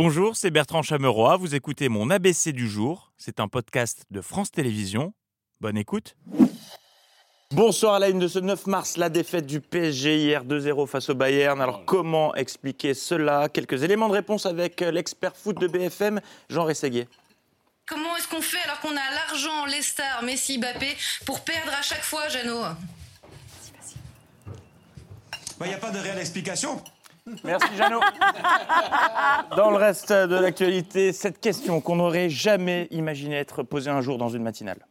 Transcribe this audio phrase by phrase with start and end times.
[0.00, 1.38] Bonjour, c'est Bertrand Chameroy.
[1.38, 3.10] Vous écoutez mon ABC du jour.
[3.16, 5.12] C'est un podcast de France Télévisions.
[5.60, 6.14] Bonne écoute.
[7.50, 11.10] Bonsoir à la une de ce 9 mars, la défaite du PSG hier 2-0 face
[11.10, 11.60] au Bayern.
[11.60, 13.48] Alors comment expliquer cela?
[13.48, 17.08] Quelques éléments de réponse avec l'expert foot de BFM, Jean Rességuier.
[17.84, 20.96] Comment est-ce qu'on fait alors qu'on a l'argent, les stars, Messi, Mbappé,
[21.26, 22.62] pour perdre à chaque fois, Jeannot?
[25.60, 26.80] Il n'y a pas de réelle explication.
[27.44, 28.00] Merci Jeannot.
[29.56, 34.18] Dans le reste de l'actualité, cette question qu'on n'aurait jamais imaginé être posée un jour
[34.18, 34.86] dans une matinale.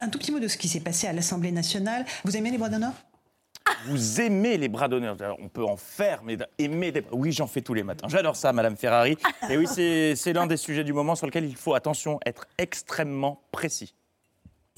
[0.00, 2.04] Un tout petit mot de ce qui s'est passé à l'Assemblée nationale.
[2.24, 2.92] Vous aimez les bras d'honneur?
[3.86, 5.16] Vous aimez les bras d'honneur.
[5.38, 8.08] On peut en faire, mais aimer des Oui, j'en fais tous les matins.
[8.08, 9.16] J'adore ça, Madame Ferrari.
[9.48, 12.46] Et oui, c'est c'est l'un des sujets du moment sur lequel il faut, attention, être
[12.58, 13.94] extrêmement précis.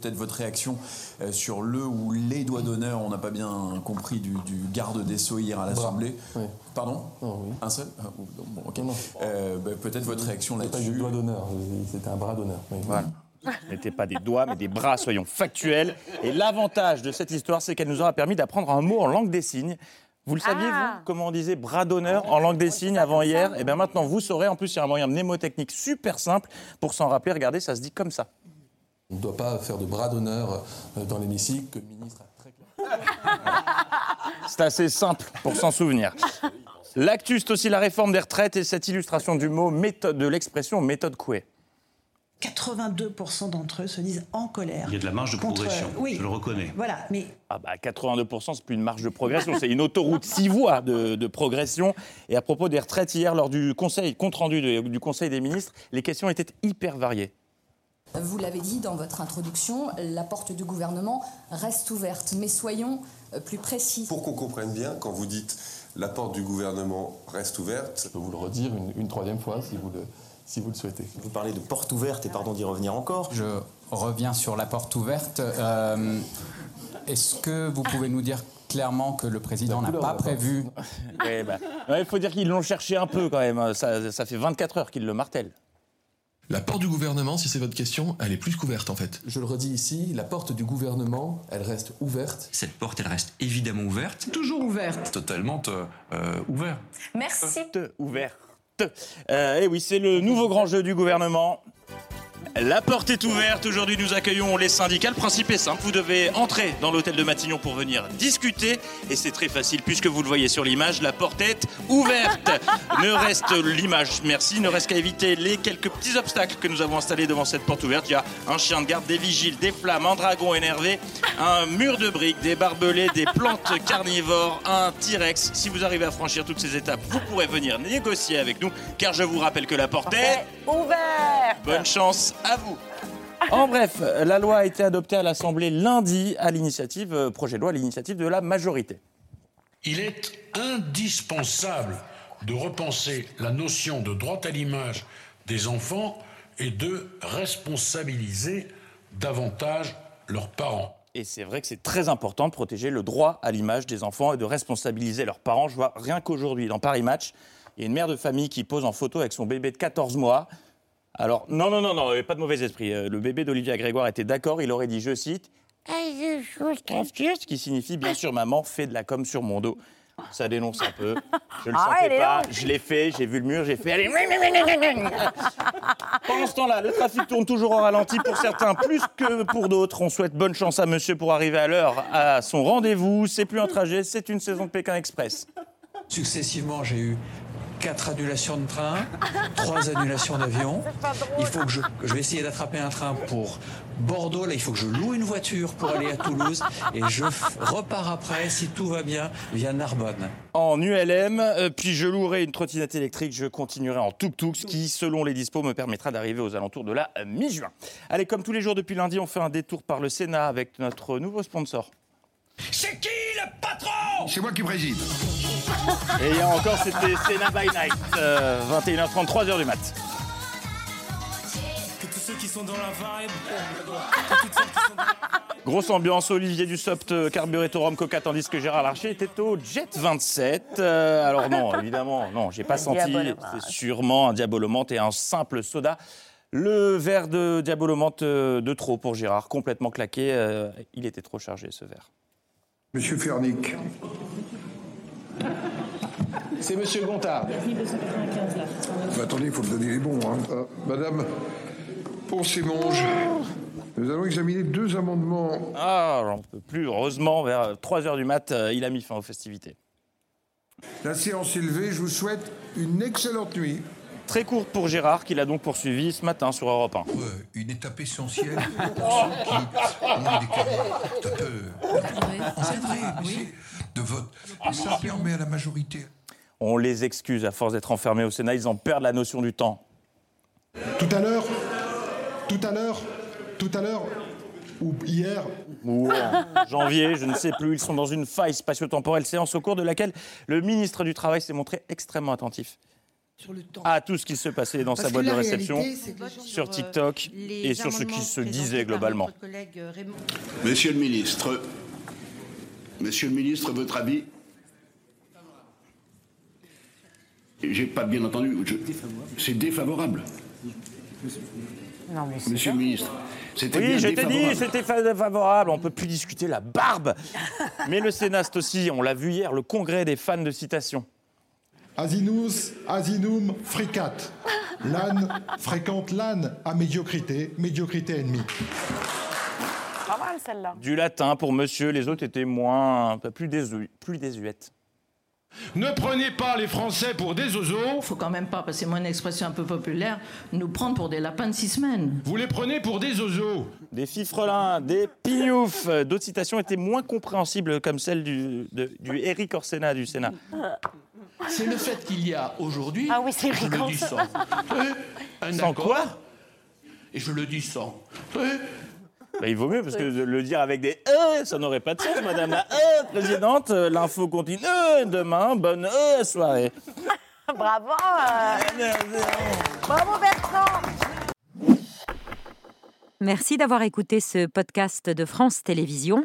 [0.03, 0.77] Peut-être votre réaction
[1.23, 5.03] euh, sur le ou les doigts d'honneur, on n'a pas bien compris du, du garde
[5.07, 6.15] des Sceaux hier à l'Assemblée.
[6.35, 6.43] oui.
[6.75, 7.55] Pardon Non, oui.
[7.63, 8.95] Un seul Ah, bon.
[9.23, 10.93] Euh, bah, Peut-être votre réaction C'était pas là-dessus.
[10.93, 12.59] du doigt d'honneur, euh, c'était un bras d'honneur.
[12.71, 12.79] oui.
[12.83, 13.05] Voilà.
[13.43, 15.95] Ce n'était pas des doigts, mais des bras, soyons factuels.
[16.23, 19.31] Et l'avantage de cette histoire, c'est qu'elle nous aura permis d'apprendre un mot en langue
[19.31, 19.79] des signes.
[20.27, 20.75] Vous le saviez, vous,
[21.07, 23.59] comment on disait bras d'honneur en langue des signes avant hier?
[23.59, 24.49] Et bien maintenant, vous saurez.
[24.49, 26.51] En plus, il y a un moyen mnémotechnique super simple
[26.81, 27.33] pour s'en rappeler.
[27.33, 28.27] Regardez, ça se dit comme ça.
[29.11, 30.65] On ne doit pas faire de bras d'honneur
[30.97, 32.97] euh, dans l'hémicycle, que le ministre a très clairement.
[34.49, 36.13] C'est assez simple pour s'en souvenir.
[36.97, 40.81] L'actu, c'est aussi la réforme des retraites et cette illustration du mot méthode, de l'expression
[40.81, 41.45] méthode Coué.
[42.41, 44.87] 82% d'entre eux se disent en colère.
[44.89, 46.15] Il y a de la marge de contre- progression, Oui.
[46.17, 46.73] je le reconnais.
[46.77, 50.49] Voilà, mais Ah bah 82%, c'est plus une marge de progression, c'est une autoroute six
[50.49, 51.95] voies de, de progression.
[52.29, 55.41] Et à propos des retraites, hier, lors du conseil, compte rendu de- du Conseil des
[55.41, 57.33] ministres, les questions étaient hyper variées.
[58.23, 62.35] Vous l'avez dit dans votre introduction, la porte du gouvernement reste ouverte.
[62.39, 63.01] Mais soyons
[63.35, 64.07] euh, plus précis.
[64.09, 65.57] Pour qu'on comprenne bien, quand vous dites
[65.97, 69.61] la porte du gouvernement reste ouverte, Je peux vous le redire une, une troisième fois
[69.63, 70.05] si vous le,
[70.45, 71.05] si vous le souhaitez.
[71.23, 73.31] Vous parlez de porte ouverte et pardon d'y revenir encore.
[73.33, 73.61] Je
[73.91, 75.41] reviens sur la porte ouverte.
[75.41, 76.19] Euh,
[77.07, 80.67] Est-ce que vous pouvez nous dire clairement que le président n'a pas prévu
[81.25, 81.57] Ouais, bah,
[81.89, 84.79] ouais, Il faut dire qu'ils l'ont cherché un peu quand même, ça, ça fait 24
[84.79, 85.53] heures qu'ils le martèlent.
[86.49, 89.21] La porte du gouvernement, si c'est votre question, elle est plus qu'ouverte en fait.
[89.27, 92.49] Je le redis ici, la porte du gouvernement, elle reste ouverte.
[92.53, 94.29] Cette porte, elle reste évidemment ouverte.
[94.33, 95.11] Toujours ouverte.
[95.11, 96.79] Totalement euh, ouvert.
[97.17, 97.63] Merci.
[97.73, 98.37] Te- ouverte.
[99.31, 101.63] Euh, et oui, c'est le nouveau grand jeu du gouvernement.
[102.61, 103.67] La porte est ouverte.
[103.67, 105.11] Aujourd'hui, nous accueillons les syndicats.
[105.11, 105.83] Le principe est simple.
[105.83, 108.81] Vous devez entrer dans l'hôtel de Matignon pour venir discuter.
[109.11, 111.03] Et c'est très facile puisque vous le voyez sur l'image.
[111.03, 112.51] La porte est ouverte.
[113.03, 114.61] ne reste l'image, merci.
[114.61, 117.85] Ne reste qu'à éviter les quelques petits obstacles que nous avons installés devant cette porte
[117.85, 118.09] ouverte.
[118.09, 120.99] Il y a un chien de garde, des vigiles, des flammes, un dragon énervé,
[121.39, 125.51] un mur de briques, des barbelés, des plantes carnivores, un T-Rex.
[125.53, 128.73] Si vous arrivez à franchir toutes ces étapes, vous pourrez venir négocier avec nous.
[128.97, 132.77] Car je vous rappelle que la porte est Ouvert Bonne chance à vous.
[133.51, 137.61] En bref, la loi a été adoptée à l'Assemblée lundi à l'initiative, euh, projet de
[137.61, 138.99] loi à l'initiative de la majorité.
[139.85, 141.97] Il est indispensable
[142.43, 145.05] de repenser la notion de droit à l'image
[145.47, 146.19] des enfants
[146.59, 148.69] et de responsabiliser
[149.13, 149.95] davantage
[150.27, 150.97] leurs parents.
[151.15, 154.35] Et c'est vrai que c'est très important de protéger le droit à l'image des enfants
[154.35, 155.69] et de responsabiliser leurs parents.
[155.69, 157.33] Je vois rien qu'aujourd'hui, dans Paris Match,
[157.77, 159.77] il y a une mère de famille qui pose en photo avec son bébé de
[159.77, 160.49] 14 mois.
[161.19, 162.93] Alors, non, non, non, non, pas de mauvais esprit.
[162.93, 165.51] Euh, Le bébé d'Olivia Grégoire était d'accord, il aurait dit, je cite,
[165.89, 169.79] ce qui signifie, bien sûr, maman fait de la com sur mon dos.
[170.31, 171.15] Ça dénonce un peu.
[171.65, 172.43] Je le Ah, sentais pas.
[172.51, 173.93] Je l'ai fait, j'ai vu le mur, j'ai fait.
[173.93, 174.09] Allez.
[176.27, 180.01] Pendant ce temps-là, le trafic tourne toujours au ralenti pour certains, plus que pour d'autres.
[180.01, 183.27] On souhaite bonne chance à monsieur pour arriver à l'heure à son rendez-vous.
[183.27, 185.47] C'est plus un trajet, c'est une saison de Pékin Express.
[186.09, 187.19] Successivement, j'ai eu
[187.81, 188.97] quatre annulations de train,
[189.57, 190.83] trois annulations d'avion.
[191.39, 193.59] Il faut que je, je vais essayer d'attraper un train pour
[194.01, 194.47] Bordeaux.
[194.47, 196.63] Là, il faut que je loue une voiture pour aller à Toulouse
[196.95, 197.25] et je
[197.61, 200.29] repars après, si tout va bien, via Narbonne.
[200.55, 204.89] En ULM, euh, puis je louerai une trottinette électrique, je continuerai en tuk-tuk, ce qui,
[204.89, 207.71] selon les dispos, me permettra d'arriver aux alentours de la euh, mi-juin.
[208.11, 210.79] Allez, comme tous les jours depuis lundi, on fait un détour par le Sénat avec
[210.79, 211.91] notre nouveau sponsor.
[212.71, 213.09] C'est qui
[213.61, 214.97] patron C'est moi qui préside.
[216.21, 219.79] Et encore, c'était Sénat by Night, euh, 21h30, 3h du mat.
[222.01, 223.31] Que tous ceux qui sont dans la vibe.
[225.65, 229.59] Grosse ambiance, Olivier Dussopt euh, carburé au rhum coca, tandis que Gérard Larcher était au
[229.59, 230.79] Jet 27.
[230.79, 235.11] Euh, alors non, évidemment, non, j'ai pas Un senti, c'est sûrement un diabolomante et un
[235.11, 235.99] simple soda.
[236.53, 241.39] Le verre de diabolomante euh, de trop pour Gérard, complètement claqué, euh, il était trop
[241.39, 242.13] chargé ce verre.
[242.97, 243.77] Monsieur Fernic.
[246.63, 247.47] C'est Monsieur Gontard.
[247.47, 250.19] Mais attendez, il faut me donner les bons.
[250.27, 250.39] hein.
[250.51, 251.23] Ah, Madame
[252.29, 253.05] Ponce-Monge,
[253.99, 255.75] nous allons examiner deux amendements.
[255.77, 256.87] Ah, j'en peux plus.
[256.87, 259.77] Heureusement, vers 3h du mat, euh, il a mis fin aux festivités.
[261.05, 261.93] La séance est levée.
[261.93, 263.83] Je vous souhaite une excellente nuit.
[264.27, 267.05] Très courte pour Gérard, qu'il a donc poursuivi ce matin sur Europe 1.
[267.55, 268.59] Une étape essentielle
[268.97, 271.63] pour ceux qui ont des carrières un peu
[272.29, 272.41] mais
[273.25, 273.55] c'est
[273.95, 274.31] de vote.
[274.69, 276.07] Et ça permet à la majorité
[276.61, 279.53] On les excuse, à force d'être enfermés au Sénat, ils en perdent la notion du
[279.53, 279.87] temps.
[280.99, 281.45] Tout à l'heure,
[282.49, 283.01] tout à l'heure,
[283.59, 284.03] tout à l'heure,
[284.81, 285.45] ou hier.
[285.85, 289.61] Ou en janvier, je ne sais plus, ils sont dans une faille spatio-temporelle, séance au
[289.61, 290.13] cours de laquelle
[290.47, 292.79] le ministre du Travail s'est montré extrêmement attentif
[293.85, 296.69] à tout ce qui se passait dans Parce sa boîte de réception, réalité, que sur
[296.71, 299.29] TikTok euh, les et sur ce qui se disait globalement.
[299.45, 299.93] euh,
[300.65, 301.61] Monsieur le ministre,
[303.01, 304.25] Monsieur le ministre, votre avis?
[307.63, 308.57] J'ai pas bien entendu.
[308.65, 308.75] je-
[309.39, 310.23] C'est défavorable.
[312.11, 313.11] Non, mais c'est Monsieur le ministre,
[313.55, 314.57] c'était bien Oui, je t'ai dit, défavorable.
[314.57, 317.15] c'était fa- favorable, on peut plus discuter la barbe.
[317.89, 321.05] Mais le Sénat, c'est aussi, on l'a vu hier, le congrès des fans de citation.
[321.97, 324.13] Asinus, asinum, fricat.
[324.85, 325.29] L'âne
[325.59, 328.43] fréquente l'âne à médiocrité, médiocrité ennemie.
[330.07, 330.75] Pas mal celle-là.
[330.81, 334.73] Du latin pour monsieur, les autres étaient moins, plus, désu- plus désuètes.
[335.75, 338.03] Ne prenez pas les Français pour des oiseaux.
[338.03, 340.21] Faut quand même pas, parce que c'est moi une expression un peu populaire,
[340.53, 342.21] nous prendre pour des lapins de six semaines.
[342.27, 343.67] Vous les prenez pour des oiseaux.
[343.91, 345.87] Des fifrelins, des pignoufs.
[346.05, 350.33] D'autres citations étaient moins compréhensibles, comme celle du, de- du Eric Orsena du Sénat.
[351.49, 354.17] C'est le fait qu'il y a aujourd'hui, Ah oui, c'est je le dis sans,
[355.43, 356.05] un Sans accord, quoi?
[357.13, 358.03] Et je le dis sans.
[358.35, 361.95] Bah, il vaut mieux, parce que de le dire avec des E, ça n'aurait pas
[361.95, 363.71] de sens, madame la E, présidente.
[363.71, 365.57] L'info continue Euh, demain.
[365.57, 366.73] Bonne E, soirée.
[367.57, 368.93] Bravo euh.
[369.83, 370.83] Bravo Bertrand
[373.21, 376.25] Merci d'avoir écouté ce podcast de France Télévisions.